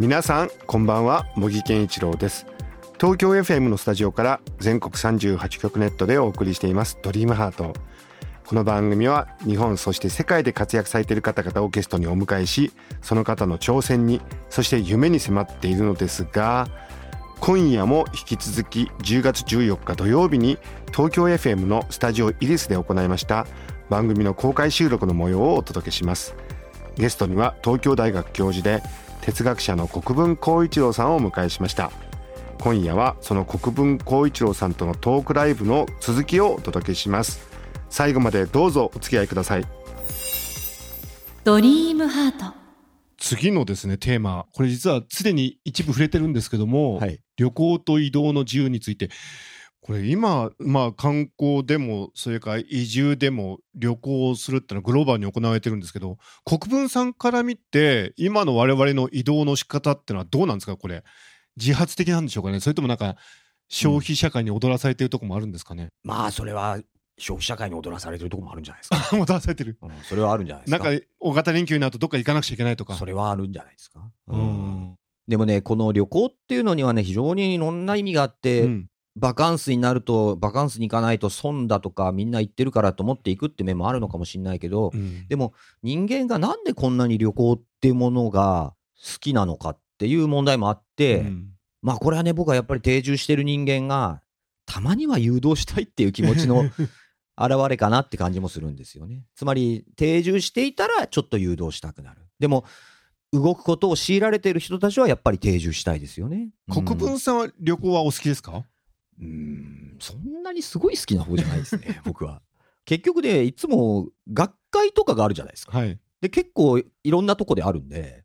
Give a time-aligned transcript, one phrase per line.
[0.00, 1.24] 皆さんこんばんは。
[1.36, 2.46] 茂木健一郎です。
[3.00, 6.98] 東京 FM のスタジオから全国38局ネットでお送りしています。
[7.00, 7.72] ドリームハート。
[8.44, 14.20] この番組は日本そして世界で活躍されている方々をゲストにお迎えしその方の挑戦に
[14.50, 16.68] そして夢に迫っているのですが
[17.40, 23.46] 今夜も引き続き10月14日土曜日に東京 FM のスタジオイリスで行いました
[23.88, 26.34] 番組の公開収録の模様をお届けします。
[26.96, 28.82] ゲストには東京大学教授で
[29.24, 31.90] 哲学者の国分光一郎さんをお迎えしました。
[32.60, 37.48] 今夜はその国分光一郎さんとのトークライブの続きをお届けします。
[37.88, 39.64] 最後までどうぞお付き合いください。
[41.42, 42.54] ドリームハート。
[43.16, 49.08] 次のですねテーマこれ実はすでに一部触れてるんですけども、はい旅行と移動の自由について
[49.86, 60.78] これ今まあ観光でもそれから移住でも旅行をするってのはグローバルに行われてるんですけど国分さんから見て今の我々の移動の仕方ってのはどうなんですか？
[60.78, 61.04] これ
[61.58, 62.60] 自発的なんでしょうかね？
[62.60, 63.16] それともなんか
[63.68, 66.78] 消費社会に踊らされてるとこもあるんですかね、まあそれは
[67.18, 68.96] 消費社会に踊らされてるところもあるんじゃないですか。
[69.20, 69.76] 踊らされてる。
[69.82, 70.82] うん、それはあるんじゃないですか。
[70.82, 72.94] なんか大型連休になるとどっか行かなくちゃいけないとか。
[72.94, 74.10] それはあるんじゃないですか。
[74.28, 74.96] う、ん。
[75.28, 91.54] でもね、この旅行っていうのにはね、非常にいろんな意味があって、うんバカンスになると、バカンスに行かないと損だとか、みんな行ってるからと思っていくって面もあるのかもしれないけど、うんでも人間がなんでこんなに旅行っていうものが好きなのかっていう問題もあって、うん
[91.84, 94.22] まあこれはね、僕はやっぱり定住してる人間が、
[94.64, 96.62] たまには誘導したいっていう気持ちの
[97.36, 99.26] 現れかなって感じもするんですよね。
[99.34, 102.22] つまり定住していたらちょっと誘導したくなる。
[102.38, 102.64] でも
[103.34, 106.50] 動くことを強いられている人たちはやっぱり定住したいですよね。
[106.70, 108.64] 国分さんは旅行はお好きですか、うん、
[109.20, 112.42] うんそんなにすごい好きな方じゃないですね、 僕は。
[112.84, 115.78] 結局ね、いつも学会とかがあるじゃないですか。
[115.78, 118.24] はいで、結構いろんなとこであるんで、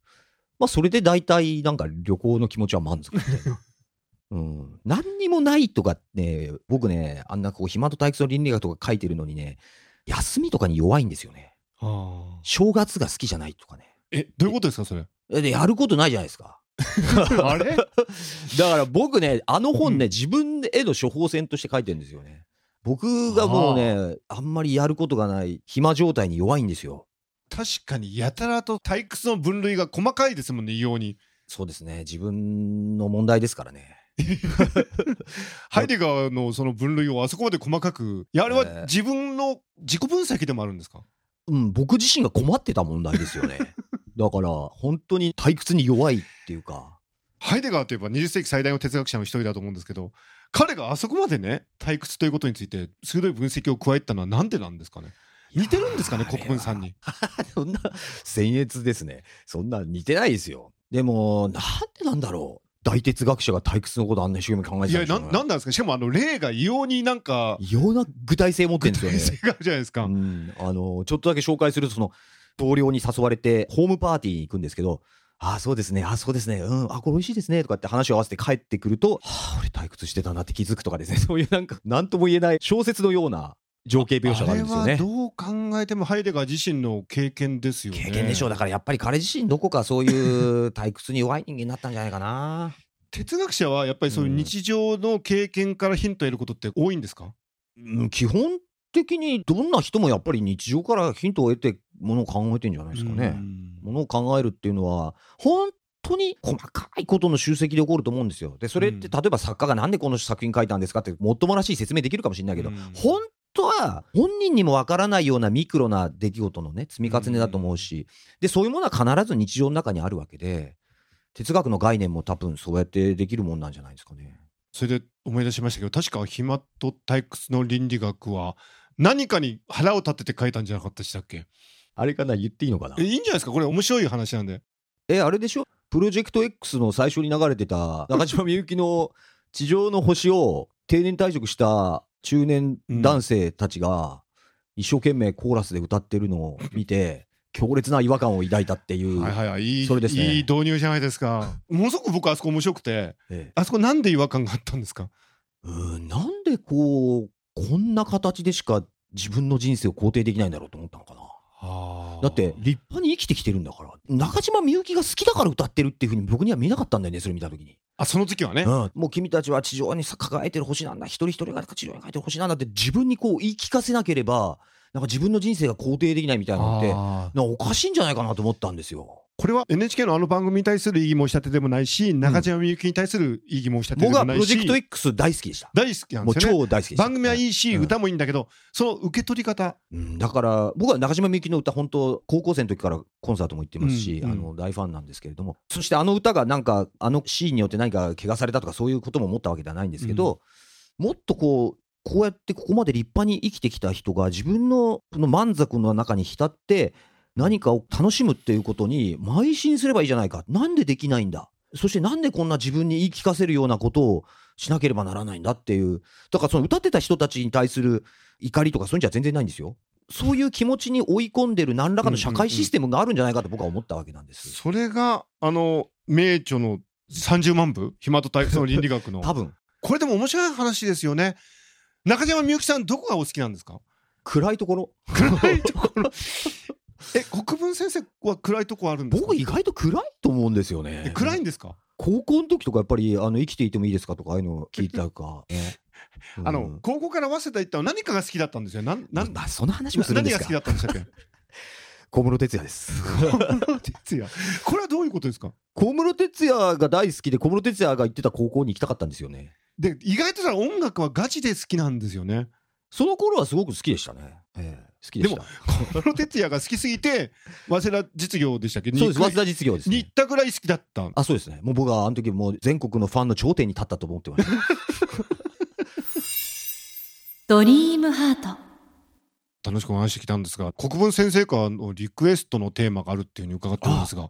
[0.58, 3.60] まあそれで大体なんか旅行の気持ちは満足みたいな。
[4.32, 9.58] うん、何にもないとかね、僕ね、あんなこう暇と退屈の倫理学とか書いてるのにね、
[10.06, 11.56] 休みとかに弱いんですよね。
[11.82, 13.96] ああ正月が好きじゃないとかね。
[14.12, 15.06] えどういうことですかそれ？
[15.32, 16.59] えで、やることないじゃないですか。
[17.44, 17.76] あれ？
[17.76, 22.46] だから僕ね、あの本ね、自分への処方箋として書いてるんですよね。
[22.84, 27.08] 僕がもうね、あんまりやることがない暇状態に弱いんですよ。
[27.50, 32.00] 確かにやたらと退屈の分類が細かいですもんね異様にそうですね。
[32.00, 33.96] 自分の問題ですからね。
[35.70, 41.04] ハイデガーのその分類をあそこまで細かくいやあれえーは自分の自己分析でもあるんですか？
[41.50, 43.58] うん、僕自身が困ってた問題ですよね。
[44.18, 47.00] だから、本当に退屈に弱いっていうか。
[47.40, 50.12] ハイデガーといえば20世紀最大の哲学者の一人だと思うんですけど
[50.52, 55.14] 彼があそこまでね退屈ということについて鋭い分析を加えたのはなんでなんですかね
[55.56, 56.96] 似てるんですかね国分さんに
[57.54, 57.80] そんな、
[58.24, 59.24] 僭越ですね。
[59.46, 60.74] そんな似てないですよ。
[60.92, 61.64] でも、なん
[61.98, 62.69] でなんだろう。
[62.84, 65.26] 大哲学者が退屈のことあんな一生懸命考えいてたんでしょうね。
[65.26, 65.72] やななんなんですか？
[65.72, 69.18] しかもあの例が異様になんか異様な具体性持ってるんですよね。
[69.18, 72.12] 具体性があるじゃないですか、うん、あのちょっとだけ紹介するとその
[72.58, 75.02] 同僚に誘われてホームパーティーに行くんですけど
[75.40, 81.18] 「ああそうですねあそうですねうんあこれ美味しいですね」とかって話を合わせて帰ってくると「はあ俺退屈してたな」って気づくとかですね。
[81.20, 83.56] そういうなんか何とも言えない小説のような
[83.90, 85.10] 情景描写があるんですよねあれは。
[85.10, 92.74] どう考えてもハイデガー自身の経験ですよね経験でしょうだからやっぱり彼自身どこかそういう退屈に弱い人間になったんじゃないかな。
[93.12, 97.34] 哲学者はやっぱりそういう日常の経験からヒントを得ることって多いんですか、
[97.78, 98.60] うん基本
[98.92, 103.34] 的にどんな人もやっぱり日常からヒントを得てものを考えてんじゃないですかね。
[103.36, 105.72] うんものを考えるっていうのは本
[106.02, 108.58] 当に細かいことの集積で起こると思うんですよ。
[108.60, 113.22] でそれってうん例えば作家がなんでこの作品書いたんですかってもっともらしい説明できるかもしれないけど、うん本
[113.54, 118.08] 当は本人にもわからないようなミクロな出来事のね積み重ねだと思うし、
[118.40, 120.76] でそういうものは必ず日常の中にあるわけで
[121.34, 124.40] 哲学の概念も多分そうやってできるもんなんじゃないですかね。
[124.72, 128.56] それで思い出しましたけど確か暇と退屈の倫理学は
[128.98, 131.48] 何かに腹を立てて書いたんじゃなかったでしたっけ？
[131.96, 132.96] あれかな言っていいのかな？
[133.00, 133.52] えいいんじゃないですか？
[133.52, 134.62] これ面白い話なんで。
[135.08, 135.64] え、あれでしょ？
[135.90, 139.10] プロジェクト X の最初に流れてた中島みゆきの
[139.52, 144.22] 地上の星を定年退職した中年男性たちが
[144.76, 149.64] 一生懸命コーラスで歌ってるのを見て、強烈な違和感を抱いたっていう、はいはいはい。
[149.64, 150.36] いいそれですね。
[150.36, 151.56] いい導入じゃないですか。
[151.70, 153.52] ものすごく僕あそこ面白くてええ。
[153.56, 155.10] あそこなんで違和感があったんですか？
[155.64, 158.84] うーんなんでこうこんな形でしか
[159.14, 161.22] 自分の人生を肯定できないんだろうと思ったのかな。
[162.22, 168.64] だって立派に生きてきてるんだから中島みゆきが好きだから歌ってるっていうふうに僕には見えなかったんだよねそれ見た時に、あその時はね。
[168.64, 171.06] うん、もう君たちは地上にさ輝いてる星なんだ。
[171.06, 174.58] 一人一人が地上に輝いてる星なんだって自分にこう言い聞かせなければ
[174.94, 179.24] なんか自分の人生が肯定できないみたいなのってなんかおかしいんじゃないかなと思ったんですよ。
[179.40, 184.40] これは NHK のあの番組に対する異議申し立てでもないし中島みゆきに対する異議申し立てで僕はプもないし。
[184.42, 185.72] ロジェクト X 大好きでした。
[185.74, 186.60] 大好きなんもうですよね。
[186.60, 186.96] 超大好き。
[186.96, 187.84] 番組はいいし、うん。
[187.84, 189.78] 歌もいいんだけどその受け取り方。
[189.94, 194.40] うん、だから僕は中島みゆきの歌本当高校生の時からコンサートも行ってますし、うんうん。
[194.40, 195.56] あの大ファンなんですけれども。
[195.72, 200.42] そしてあの歌がなんかあのシーンによって何か怪我されたとかそういうことも思ったわけではないんですけど、
[200.98, 206.96] もっとこうこうやってここまで立派に生きてきた人が自分のその満足の中に浸って
[207.36, 210.44] 何かを楽しむっていうことに邁進すればいいじゃないか。
[210.48, 211.52] なんでできないんだ。
[211.76, 214.24] そしてなんでこんな自分に言い聞かせるようなことを
[214.58, 216.02] しなければならないんだっていう。
[216.32, 218.04] だからその歌ってた人たちに対する
[218.40, 219.78] 怒りとかそういうんじゃ全然ないんですよ。
[220.10, 224.50] そういう気持ちに追い込んでる何らかの社会システムがあるんじゃないかと僕は思ったわけなんです。
[224.50, 226.80] それがあの名著の
[227.12, 227.94] 30万部？
[228.00, 229.22] 暇と体育の倫理学の。
[229.22, 229.54] 多分。
[229.82, 231.38] これでも面白い話ですよね
[232.06, 233.80] 中島みゆきさんどこがお好きなんですか？
[234.24, 234.90] 暗いところ。
[235.14, 236.12] 暗いところ。
[237.16, 239.28] え国分先生は暗いとこあるんですか？
[239.28, 241.04] 僕意外と暗いと思うんですよね。
[241.08, 241.10] え。
[241.12, 241.76] 暗いんですか？
[241.98, 245.46] 高校の時とかやっぱりあの生きていてもいいですかとかああいうの聞いたか。
[245.50, 245.80] ね
[246.44, 248.84] あのうん高校から早稲田行ったの何かが好きだったんですよ。
[248.84, 250.46] なんなんまあその話もするんですか？
[250.46, 251.12] 何が好きだったんでしたっけ？
[252.12, 252.92] 小室哲哉です。
[253.84, 254.30] 哲也
[254.66, 255.54] これはどういうことですか？
[255.74, 259.54] 小室哲哉が大好きで小室哲哉が行ってた高校に行きたかったんですよね。
[259.80, 262.48] で意外とさ音楽はガチで好きなんですよね
[262.92, 264.34] その頃はすごく好きでしたね。
[264.58, 265.42] ええ好きでした。
[265.94, 267.32] 小室哲也が好きすぎて
[267.70, 268.92] 早稲田実業でしたっけ？
[268.92, 269.20] そうです。
[269.20, 270.08] 早稲に田実業です、ねに行。
[270.10, 271.62] ったぐらい好きだったあ、そうですね。
[271.64, 274.50] もう僕はあの時もう全国のファンの頂点に立ったと思ってました。
[277.48, 278.58] ドリームハート
[279.70, 284.30] 楽しくお話してきたんですが国分先生からのリクエストのテーマがあるっていうふうに伺ってるんですが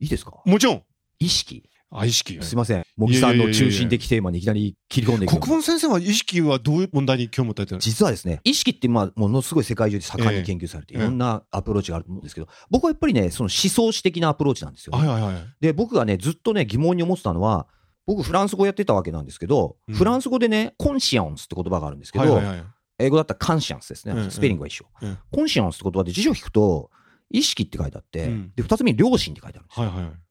[0.00, 0.32] いいですか？
[0.44, 0.82] もちろん
[1.18, 1.68] 意識？
[1.96, 2.84] あ意識すいません。
[2.96, 11.00] 茂木さんの中心的テーマにいきなり切り込んでいくの国分先生は意識はどういう問題に興味を持たれてる実はですね、意識ってまあものすごい世界中で盛んに研究されて、ええ。
[11.00, 15.34] いろんなアプローチがあると思うんですけど、僕はやっぱりね、その思想史的なアプローチなんですよはいはいはい。
[15.60, 17.68] で、僕がね、ずっとね、疑問に思ってたのは、
[18.06, 19.94] 僕フランス語やってたわけなんですけど、うん。
[19.94, 22.64] フランス語でね、コンシアンスって言葉があるんですけど、はいはいはい。
[22.98, 24.14] 英語だったらカンシャンスですね。
[24.14, 24.30] うんうん。
[24.30, 24.86] スペリングは一緒。
[25.00, 25.18] うん。
[25.32, 26.90] コンシアンスって言葉で辞書を引くと、
[27.30, 28.52] 意識って書いてあって、うん。
[28.54, 29.86] で、二つ目に良心って書いてあるんですよ。
[29.86, 30.23] はいはいはい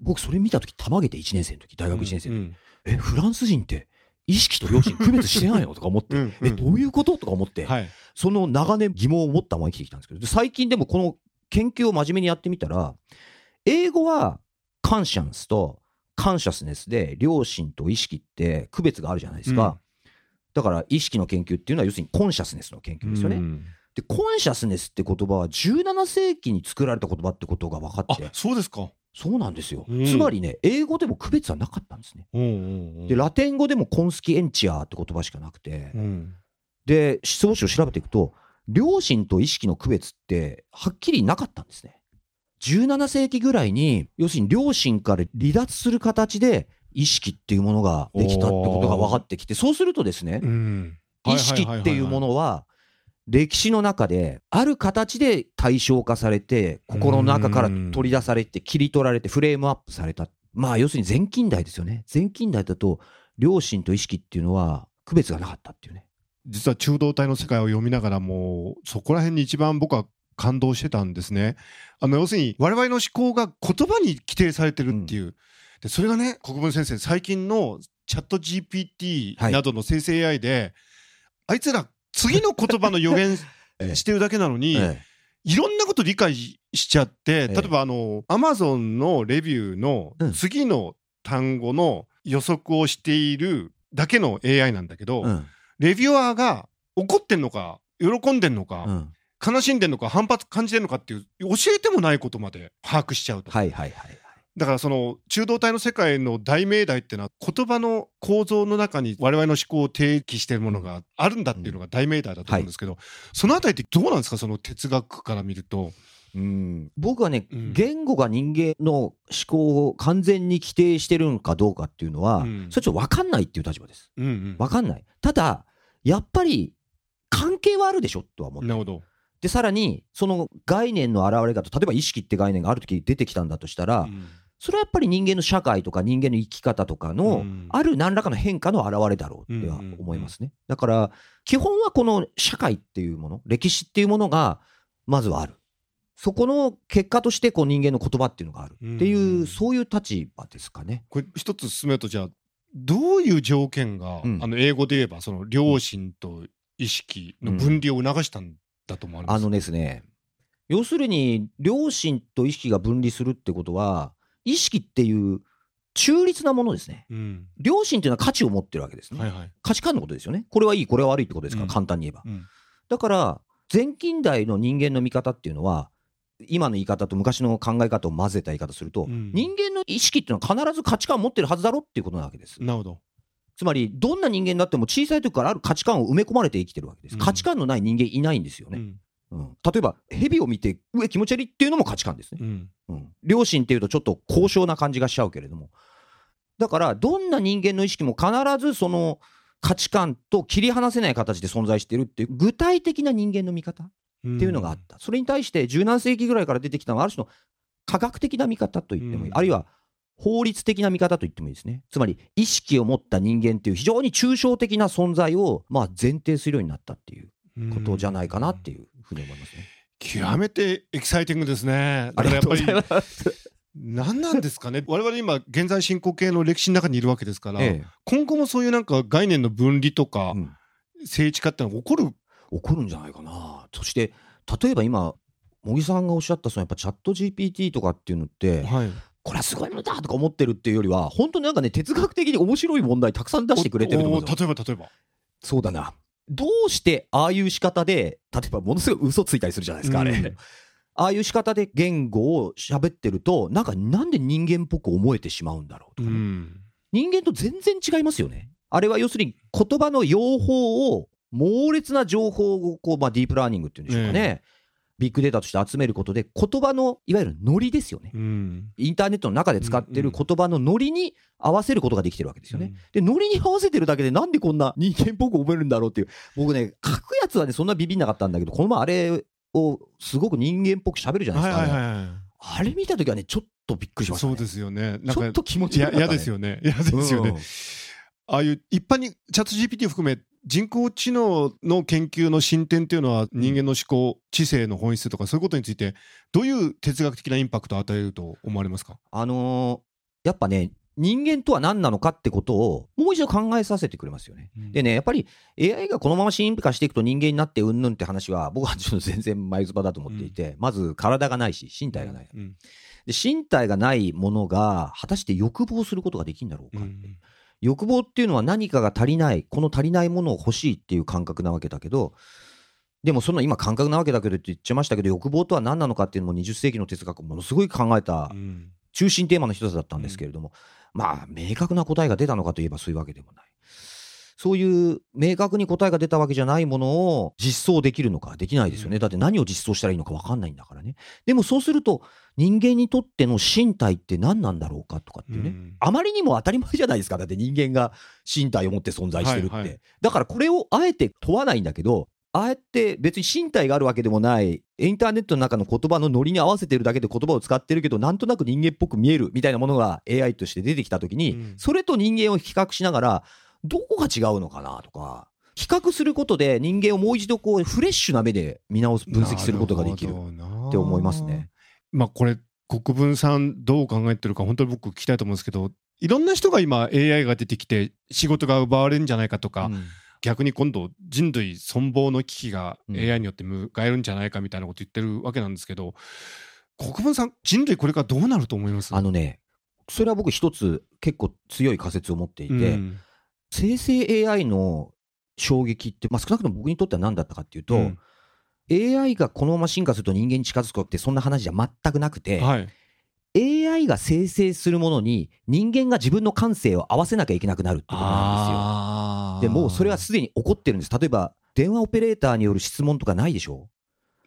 [0.00, 3.88] 僕それ見たとき、たまげて1年生の時、大学1年生の時、うんえ、フランス人って
[4.26, 7.88] 意識と良心区別してないのとか思って、うんえ、どういうこととか思って、はい。
[8.14, 11.16] その長年疑問を持ったまま生きてきたんですけど、で最近でもこの
[11.50, 12.94] 研究を真面目にやってみたら、
[13.64, 14.40] 英語は
[14.82, 15.80] カンシャンスと
[16.16, 19.78] カンシャスネスで良心と意識って区別があるじゃないですか。
[20.54, 23.36] だから意識の研究っていうのは要するにコンシャスネスの研究ですよね。
[23.36, 23.64] うん
[23.98, 29.84] で、コンシャスネスって言葉は17世紀に作られた言葉ってことが分かあって、そうですかそうなんですよ。
[29.88, 30.06] うん。
[30.06, 32.28] つまりね、英語でも区別はなかったんですね。
[32.32, 32.50] うんうんう
[33.04, 33.08] ん。
[33.08, 36.34] で、ラテン語でもコンスキエンチアーって言葉しかなくて、うん。
[36.86, 38.32] で、失語詞を調べていくと、
[38.72, 41.98] 良心と意識の区別ってはっきりなかったんですね。
[42.62, 50.98] 17世紀ぐらいに、要するに良心から離脱する形で意識っていうものができたってことが分かってきて、そうするとですねう、ん。
[51.26, 52.66] 意識っていうものは、
[53.28, 60.28] 歴史の中で、ある形で対象化されて、心の中から取り出されて、切り取られて、フレームアップされた。
[60.54, 62.04] まあ、要するに前近代ですよね。
[62.12, 63.00] 前近代だと、
[63.36, 66.08] 良心と意識っていうのは、区別がなかったっていうね。
[66.48, 70.06] 実は中道体の世界を読みながらもそこら辺に一番僕は
[70.36, 71.56] 感動してたんですね。
[72.00, 75.34] あの要するに我々の思考が言葉に規定されてるっていう、
[75.82, 80.72] でそれがね国分先生最近のチャット GPT はいなどの生成 AI で、
[81.46, 81.88] あいつら
[82.18, 83.38] 次の言葉の予言
[83.80, 83.94] ええ。
[83.94, 85.00] してるだけなのに、え
[85.44, 86.58] いろんなこと理解し
[86.88, 87.54] ちゃって、ええ。
[87.54, 90.32] 例えばあのアマゾンのレビューのうん。
[90.32, 95.46] 次の単語の予測をしているだけの AI なんだけど、えうん。
[95.78, 99.12] レビュアーが怒ってんのか喜んでんのか、うん。
[99.44, 104.18] 悲しんでんのか反発感じてんのかっていう教えてもないことまで把握しちゃうと、はいはいはいはい。
[104.58, 112.98] だからその中道体の世界の大命題っていうのは言葉の構造の中に我々の思考を提起しているものがあるんだっていうのが大命題だと思うんですけど、
[113.32, 114.36] そのあたりってどうなんですか？
[114.36, 115.92] その哲学から見ると。
[116.34, 119.14] うん僕はね、うん言語が人間の思
[119.46, 124.12] 考を完全に規定してるのかどうかっていうのは、うんそれちょっと分かんないっていう立場です。
[124.18, 125.04] うんうん分かんない。
[125.22, 125.64] ただ、
[126.04, 126.74] やっぱり
[127.30, 129.02] 関係はあるでしょとは思ってなるほど。
[129.40, 134.26] で、さらに、その概念の現れ方、例えば意識って概念がある時出てきたんだとしたら、うん
[134.58, 140.52] それはやっぱり人間の社会とか人間の生き方とかのうんある何らかの変化の表れだろうっては思いますね。
[140.66, 141.10] だから
[141.44, 144.60] 基本はこの社会っていうもの歴史っていうものが
[145.06, 145.54] まずはある。
[146.16, 151.04] そこの結果としてこう人間の言葉っていうのがあるっていう、うんそういう立場ですかね。
[151.08, 152.28] これ一つ進めるとじゃあ
[152.74, 156.44] どういう条件が、うんあの英語で言えばその良心と
[156.76, 158.54] 意識の分離を促したん
[158.88, 160.02] だと思われます、あのですね
[160.68, 164.12] 要するに良心と意識が分離するってことは
[164.52, 165.40] 意識っていう
[165.94, 167.06] 中立なものですね。
[167.10, 169.20] うん良心っていうのは価値を持ってるわけですね。
[169.20, 170.46] はいはい、価値観のことですよね。
[170.50, 171.60] これはいい、これは悪いってことですか？
[171.60, 172.22] ら、うん簡単に言えば。
[172.24, 172.44] うん
[172.88, 173.40] だから、
[173.70, 175.90] 前近代の人間の見方っていうのは、
[176.46, 182.62] 今の言い方と昔の考え方を混ぜた言い方すると、うん人間の意識っていうのは必ず価値観を持ってるはずだろっていうことなわけです。
[182.62, 183.00] なるほど
[183.56, 187.14] つまり、どんな人間だっても小さい時からある価値観を埋め込まれて生きてるわけです。
[187.14, 188.78] うん価値観のない人間いないんですよね。
[189.30, 189.40] うん。
[189.40, 192.38] うん例えば、蛇を見て、うえ、気持ち悪いっていうのも価値観ですね。
[192.40, 192.70] うん。
[192.88, 195.70] うん、良心っていうとちょっと高尚な感じがしちゃうけれども。
[196.58, 199.20] だからどんな人間の意識も必ずその
[199.60, 203.88] 価値観と切り離せない形で存在しているっていう具体的な人間の見方っ
[204.22, 207.28] ていうのがあった、それに対して17世紀ぐらいから出てきたのはある種の
[207.86, 209.36] 科学的な見方と言ってもいい、うん。
[209.36, 209.66] あるいは
[210.16, 211.82] 法律的な見方と言ってもいいですね。
[211.90, 217.30] つまり意識を持った人間っていう非常に抽象的な存在をまあ前提するようになったっていう
[217.72, 219.68] ことじゃないかなっていうふうに思いますね。
[219.98, 222.62] 極めてエキサイティングですねだからやっぱり。
[223.74, 230.50] 何なんですかね我々今現在進行形の歴史の中にいるわけですから、え今後もそういうなんか概念の分離とかえうん
[231.06, 232.10] 聖地化ってのが起こる？
[232.50, 233.68] 起こるんじゃないかな。
[233.72, 234.12] そして、
[234.60, 235.14] 例えば今、
[235.62, 238.90] 茂木さんがおっしゃった、そのやっぱチャット GPT とかっていうのって、はい
[239.22, 244.90] これはすごいものだとか思ってるっていうよりは、本当になんかね、哲学的に面白い問題たくさん出してくれてると思うんですよ例えば例えば
[245.42, 245.92] そうだな。
[246.30, 250.12] どうしてああいう仕方で、例えばものすごい嘘ついたりするじゃないですか、あれ。
[250.12, 250.36] うん。
[250.94, 256.60] ああいう仕方で言語を喋ってると、なんかなんで人間っぽく思えてしまうんだろうとうかね、ん。
[256.92, 258.50] 人間と全然違いますよね。
[258.70, 264.42] あれは要するに言葉の用法を猛烈な情報をこう、まあ、ディープラーニングっていうんでしょうかね、
[264.98, 268.10] ビッグデータとして集めることで言葉のいわゆるノリですよね。
[268.14, 272.66] うんインターネットの中で使ってる言葉のノリに合わせることができてるわけですよね。
[272.66, 276.08] うんで、ノリに合わせてるだけでなんでこんな人間っぽく覚えるんだろうっていう。
[276.36, 279.24] 僕ね、書くやつはね、そんなビビんなかったんだけど、この前あれ
[279.54, 282.06] をすごく人間っぽく喋るじゃないですか、はいねはいはいはい
[282.40, 284.36] あれ見たときはね、ちょっとびっくりしました、ね。
[284.36, 286.06] そうですよねちょっと気持ちいや悪かった、ね。
[286.06, 287.36] 嫌ですよね嫌ですよね、うん
[288.30, 295.94] ああいう一般にチャット GPT を含め人工知能の研究の進展っていうのは人間の思考、知性の本質とかそういうことについて
[296.32, 298.98] どういう哲学的なインパクトを与えると思われますか？
[299.12, 299.88] あのー
[300.24, 304.50] やっぱね、人間とは何なのかってことをもう一度考えさせてくれますよね。
[304.72, 305.26] でね、やっぱり
[305.58, 312.28] AI がこのまま進化していくと人間になってうんぬんって話は、僕はちょっと全然前ズバだと思っていて、まず体がないし、身体がない。
[312.34, 312.56] うん
[313.06, 316.82] で身体がないものが、果たして欲望することができるんだろうか。
[316.82, 317.00] うん
[317.60, 322.12] 欲望っていうのは何かが足りない、この足りないものを欲しいっていう感覚なわけだけど、
[323.04, 330.52] でもその今感覚なわけだけどって言っちゃいましたけど、欲望とは何なのかっていうのも20世紀の哲学ものすごい考えたうん中心テーマの一つだったんですけれども、
[330.92, 333.44] まあ、明確な答えが出たのかといえばそういうわけでもない。
[334.40, 338.96] そういう明確に答えが出たわけじゃないものを実装できるのかできないですよね。
[338.96, 340.94] うんだって何を実装したらいいのか分かんないんだからね。
[341.26, 342.02] でもそうすると
[342.36, 345.50] 人間にとっての身体って何なんだろうかとかっていうね。
[345.50, 347.18] うんあまりにも当たり前じゃないですか。
[347.18, 347.90] だって人間が
[348.32, 349.54] 身体を持って存在してるって。
[349.54, 363.22] はいはいだからこれをあえて問わないんだけど、あえて別に身体があるわけでもない、インターネットの中の言葉のノリに合わせてるだけで言葉を使ってるけど、なんとなく人間っぽく見えるみたいなものが AI として出てきたときに、うんそれと人間を比較しながら、
[363.64, 371.50] どこが違うのかなとか、比較することで人間をもう一度こうフレッシュな目で見直す、分析することができるって思いますね。
[371.90, 372.38] まあこれ
[372.68, 379.84] 国分さんどう考えてるか本当に僕聞きたいと思うんですけどいろんな人が今 AI が出てきて仕事が奪われるんじゃないかとか、うん。
[380.20, 382.96] 逆に今度人類存亡の危機がうん。
[382.96, 385.94] AI によって迎えるんじゃないかみたいなこと言ってるわけなんですけど
[386.76, 388.94] 国分さん人類これからどうなると思います？
[388.94, 389.40] あのね、
[389.88, 392.98] それは僕一つ結構強い仮説を持っていて、うん
[393.50, 394.92] 生成 AI の
[395.36, 397.98] 衝撃って、まあ、少なくとも僕にとっては何だったかっていうと、うん
[398.70, 402.68] AI がこのまま進化すると人間に近づくってそんな話じゃ全くなくて、はい
[403.66, 409.54] AI が生成するものに人間が自分の感性を合わせなきゃいけなくなるってことなんですよ。
[409.54, 410.90] でもうそれはすでに起こってるんです。
[410.98, 413.70] 例えば電話オペレーターによる質問とかないでしょ？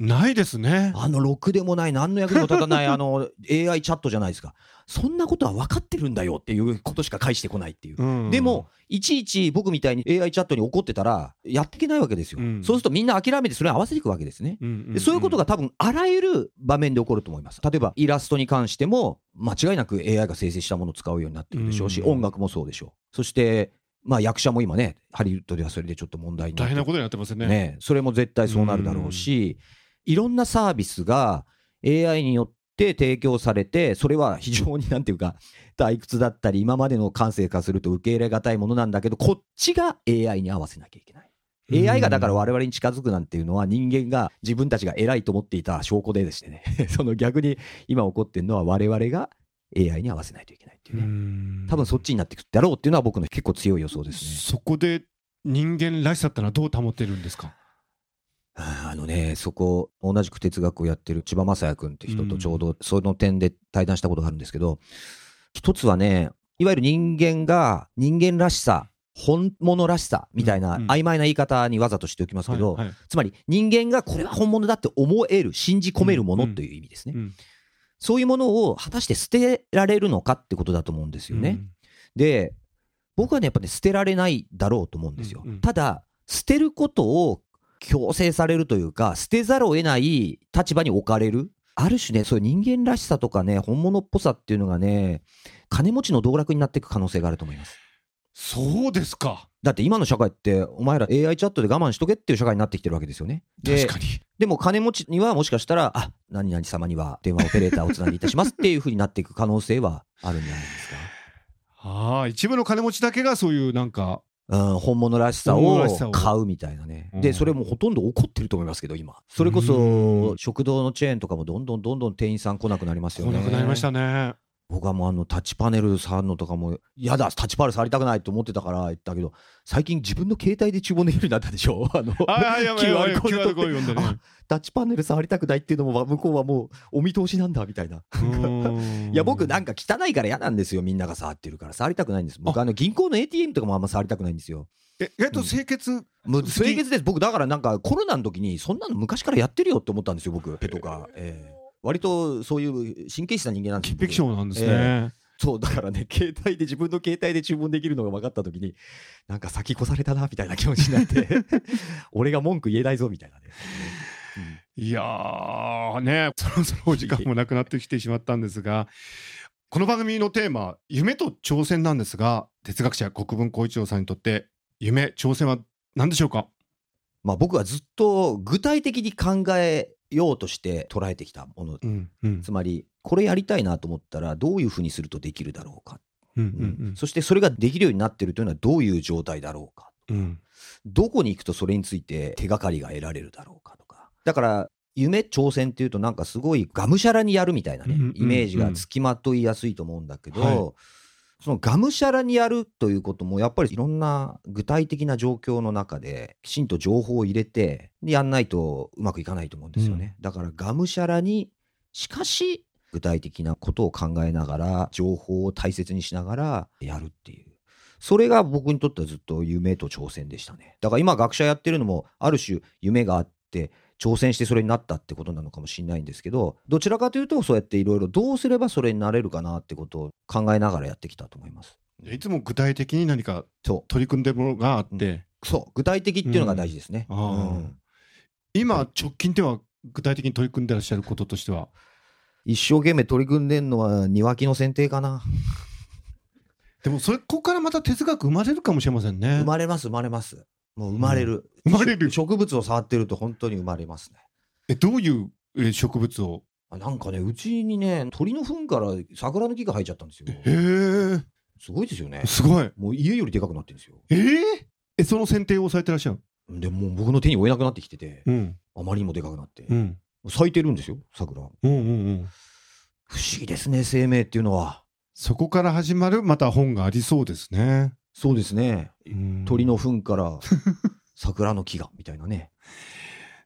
[0.01, 0.91] ないですね。
[0.96, 4.55] あの、ろくでもない、何の役にも立たない、 あの、AI チャットじゃないですか。
[4.88, 8.01] そんなことは分かってるんだよっていうことしか返してこないっていう。
[8.01, 12.39] うんでも、いちいち僕みたいに AI チャットに怒ってたら、やっていけないわけですよ。
[12.41, 14.58] うんそうするとみんな諦めてそれに合わせていくわけですね。
[14.60, 17.62] うんうんうんでそういうことが多分あらゆる場面で起こると思います。
[17.63, 23.15] 例えばイラストに関しても間違いなく AI が生成したものを使うようになってるでしょうし、うん音楽もそうでしょう。
[23.15, 23.72] そして、
[24.03, 27.48] まあ役者も今ね、ハリウッドではそれでちょっと問題になって大変なことになってますね。
[27.48, 29.58] ね、それも絶対そうなるだろうし、
[30.05, 31.46] いろんなサービスが
[31.86, 35.36] AI によって提供されて、それは非常になんていうか、
[35.77, 41.24] 退屈だったり、今までの感性化すると受け入れがたいものなんだけど、こっちが AI に合わせなきゃいけない。
[41.24, 41.31] うん
[41.89, 49.29] AI がだから我々に近づくなんていうのは人間が自分たちが偉いと思っていた証拠ででしてね、 その逆に今起こってるのは我々が
[49.77, 51.08] AI に合わせないといけないっていううね。
[51.08, 54.31] ん多分そっちになっていくだろうっていうのは僕の結構強い予想ですね。
[54.38, 55.03] そこで
[55.46, 57.55] 人間らしさってのはどう保ってるんですか？
[58.62, 64.80] ああのね、そこ、同じく哲学をやってる千葉雅也君って人とちょうどその点で対談したことがあるんですけど、
[65.53, 70.91] 一つはね、いわゆる人間が人間らしさ、本物らしさみたいなうんうん。
[70.91, 72.96] 曖昧な言い方にわざとしておきますけど、はいはい。
[73.10, 77.13] つまり人間がこれは本物だって思える、信じ込めるものという意味ですね。
[77.15, 77.34] うん。
[78.00, 81.60] そういうものを果たして捨てられるのかってことだと思うんですよね。
[82.15, 82.53] で、
[83.15, 85.41] 僕はね、やっぱね、捨てられないだろうと思うんですよ。
[85.46, 85.62] うんうん。
[85.62, 87.41] ただ、捨てることを
[87.82, 91.52] 強制されるというか、捨てざるを得ない立場に置かれる。
[91.76, 95.24] ある種ね、そういう人間らしさとかね、本物っぽさっていうのがね、
[95.68, 97.76] 金持ちの道楽になっていく可能性があると思います。
[98.34, 99.50] そうですか。
[99.64, 103.44] だって今の社会って、お前ら AI チャットで我慢しとけっていう社会になってきてるわけですよね。
[103.62, 104.22] で確かに。
[104.38, 110.96] でも金持ちにはもしかしたら、あ、何々様には電話オペレーターをつなぎいたしますっていうふうになっていく可能性はあるんじゃないですか。
[111.84, 117.10] ああ、一部の金持ちだけがそういうなんか、うん、本物らしさを買うみたいなね。
[117.13, 119.15] うんで、それもほとんど起こってると思いますけど、今。
[119.29, 123.39] それこうそん、食堂のチェーンとかもどんどんどんどん店員さん来なくなりますよ来ね。
[123.39, 124.34] なくなりましたね。
[124.72, 129.34] 僕はもうあの、タッチパネル触るのとかも、やだ、タッチパネル触りたくないと思ってたから言ったけど、
[129.66, 131.90] 最近自分の携帯で注文できるようになったでしょ？
[131.94, 138.01] あの、QR コー タッチパネル触りたくないっていうのも、向こうはもう、お見通しなんだ、みたいな。
[139.12, 140.82] いや、僕なんか、か汚いから嫌なんですよ。
[140.82, 141.74] みんなが触ってるから。
[141.74, 142.40] 触りたくないんです。
[142.42, 144.68] 僕あの、銀行の ATM とかもあんま触りたくないんですよ。
[145.00, 147.03] え、えっと、清潔、もう清潔です。
[147.03, 151.10] 僕、だからなんかコロナの時に、そんなの昔からやってるよって思ったんですよ、僕、ペとか。
[151.16, 155.11] ええ割とそういう神経質な人間なんです潔癖症なんですね。
[155.39, 158.75] そう、だからね、携帯で、自分の携帯で注文できるのが分かった時に、
[159.27, 161.27] なんか先越されたな、みたいな気持ちになって、
[162.13, 163.44] 俺が文句言えないぞ、みたいなね。
[164.75, 168.87] いやーね、そろそろお時間もなくなってきてしまったんですが、
[169.70, 174.48] この番組のテーマ、夢と挑戦なんですが、哲学者国分光一郎さんにとって、
[174.79, 175.57] 夢、挑戦は
[175.96, 176.48] 何でしょうか？
[177.24, 181.80] まあ僕はずっと具体的に考えようとして捉えてきたもの。
[181.82, 186.00] うん、うん、つまり、これやりたいなと思ったら、どういうふうにするとできるだろうか。
[186.38, 189.92] うん、ううんんそしてそれができるようになってるというのはどういう状態だろうか。
[190.10, 190.40] うん、うん。
[190.86, 194.10] どこに行くとそれについて手がかりが得られるだろうかとか。
[194.24, 200.74] だから、夢挑戦っていうとなんかすごいがむしゃらにやるみたいなね、うんうんイメージがつきまといやすいと思うんだけど、はい
[201.42, 210.16] そのがむしゃらにやるということもやっぱりいろんな具体的な状況の中できちんと情報を入れてでやんないとうまくいかないと思うんですよね。
[210.22, 211.50] だからがむしゃらに
[211.94, 217.51] しかし具体的なことを考えながら情報を大切にしながらやるっていう。
[218.00, 220.77] それが僕にとってはずっと夢と挑戦でしたね。
[220.82, 231.77] だから今学者やってるのもある種夢があって挑戦してそれになったってことなのかもしれないんですけど、どちらかというとそうやっていろいろどうすればそれになれるかなってことを考えながらやってきたと思います。
[232.11, 235.48] いつも具体的に何かそ取り組んでるものがあって、う。
[235.48, 235.72] そう。
[235.75, 237.05] 具体的っていうのが大事ですね。
[237.09, 237.77] うんうん
[238.53, 239.61] 今、直近では
[239.94, 241.70] 具体的に取り組んでらっしゃることとしては、
[242.44, 245.22] 一生懸命取り組んでんのは庭木の剪定かな。
[246.83, 249.37] でもそれここからまた哲学生まれるかもしれませんね。
[249.40, 250.46] 生まれます、生まれます。
[250.75, 251.50] もう生まれる。
[251.66, 254.20] 生まれるし植物を触ってると本当に生まれますね。
[254.68, 256.44] えどういうえ植物を？
[256.70, 260.27] あなんかね、うちにね、鳥の糞から桜の木が生えちゃったんですよ。
[260.29, 261.24] へえ
[261.60, 262.24] すごいですよね。
[262.25, 262.72] すごい。
[262.77, 263.98] もう家よりでかくなってるんですよ。
[264.10, 264.42] えー、
[264.98, 266.20] えその剪定をされてらっしゃる？
[266.60, 269.64] でもう僕の手に負えなくなってきてて、うんあまりにもでかくなって。
[269.64, 269.98] うん
[270.29, 271.42] 咲いてるんですよ、桜。
[271.42, 272.29] うんうんうん。
[273.05, 274.84] 不思議ですね、生命っていうのは。
[275.16, 277.94] そこから始まるまた本がありそうですね。
[278.14, 278.92] そうですね。
[279.06, 280.40] うん鳥の糞から
[281.16, 282.52] 桜の木が、みたいなね。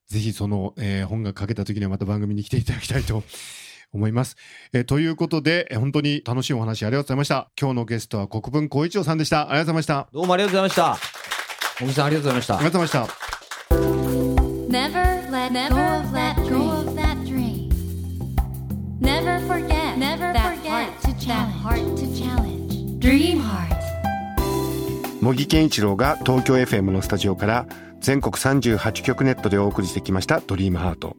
[0.07, 3.23] ぜひその、えー本が書けた時にはまた番組に来ていただきたいと
[3.91, 4.35] 思います。
[4.73, 7.49] えーということで、えー本当に楽しいお話ありがとうございました。
[7.59, 9.49] 今日のゲストは国分光一郎さんでした。
[9.49, 9.97] ありがとうございました。
[9.99, 11.15] あどうもありがとうございました。
[11.79, 12.63] 小木さんありがとうございましたり。
[12.63, 13.25] がとうございました。
[14.75, 15.69] Never let let
[16.49, 17.69] go of that dream.
[18.99, 20.89] Never forget, never forget
[21.27, 22.99] that heart to challenge.
[22.99, 23.64] Dream heart.
[25.25, 27.65] 茂木健一郎が東京 FM のスタジオから
[27.99, 31.17] 全国38局ネットでお送りしてきました「ドリームハート。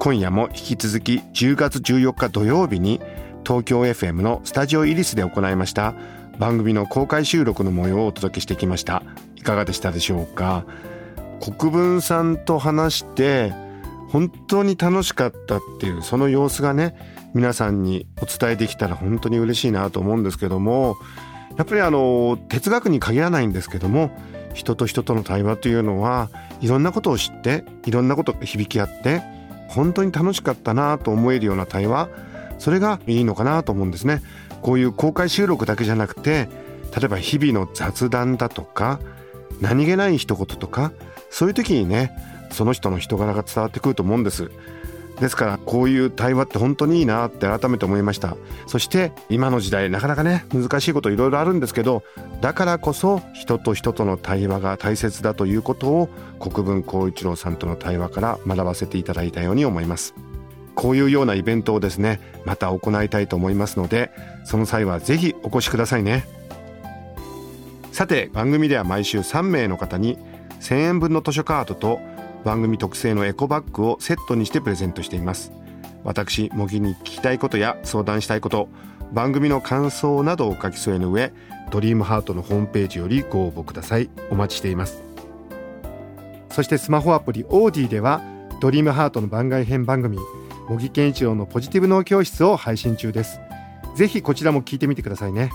[0.00, 3.00] 今夜も引き続き10月14日土曜日に
[3.46, 5.94] 東京 FM のスタジオイリスで行いました
[6.40, 9.04] 番組の公開収録の模様をお届けしてきました。
[9.36, 10.64] いかがでしたでしょうか？
[11.40, 13.52] 国分さんと話して
[14.08, 16.96] 本当に楽しかったっていうその様子がね
[17.34, 20.96] 皆さんにお伝えできたら本当に嬉しいなと思うんですけども
[21.58, 24.10] やっぱりあの哲学に限らないんですけども
[24.54, 29.22] 人と人との対話というのはいろんなことを知っていろんなことが響き合って
[29.68, 32.08] 本当に楽しかったなと思えるような対話
[32.58, 34.22] それがいいのかなと思うんですね。
[34.62, 36.48] こういう公開収録だけじゃなくて
[36.96, 38.98] 例えば日々の雑談だとか
[39.60, 40.92] 何気ない一言とか
[41.30, 42.12] そういう時にね
[42.50, 44.50] その人の人柄が伝わってくると思うんです。
[45.20, 48.36] ですからこういう対話って本当にいいなって改めて思いました。
[48.66, 52.04] そして今の時代なかなかね難しいこといろいろあるんですけど
[52.40, 60.14] だからこそ人と人との対話が大切だということを国分光一郎さんとの対話から学ばせていただいたように思います。
[60.74, 64.12] こういうようなイベントをですねまた行いたいと思いますので
[64.44, 66.24] その際はぜひお越しくださいね。
[67.90, 70.18] さて番組では毎週3名の方に
[70.60, 72.00] 1000円分の図書カードと
[72.44, 75.52] 番組特製のエコバッグをセットにしてプレゼントしています。
[76.04, 78.68] 私模擬に聞きたいことや相談したいこと
[79.12, 81.32] 番組の感想などを書き添えの上
[81.70, 84.08] ドリームハートのホームページよりご応募ください。
[84.30, 85.02] お待ちしています。
[86.50, 88.22] そしてスマホアプリオーディでは
[88.60, 90.18] ドリームハートの番外編番組
[90.68, 93.40] 模擬健一郎のポジティブ脳教室を配信中です。
[93.94, 95.50] ぜひこちらも聞いてみてくださいね。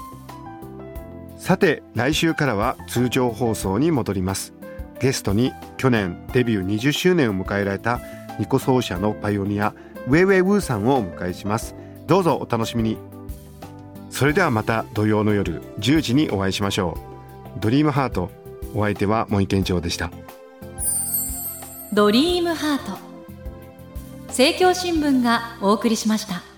[1.38, 4.53] さて来週からは通常放送に戻ります。
[5.04, 8.00] ゲストに去年デビュー20周年を迎えられた
[8.40, 9.74] ニコ奏者のパイオニア
[10.08, 11.76] ウェイウェイウーさんをお迎えします。
[12.08, 12.98] どうぞお楽しみに。
[14.10, 16.98] それではまた土曜の夜10時にお会いしましょ
[17.58, 17.60] う。
[17.60, 18.32] ドリームハート
[18.74, 20.10] お相手は森健長でした。
[21.92, 22.98] ドリームハート。
[24.28, 26.53] 政教新聞がお送りしました。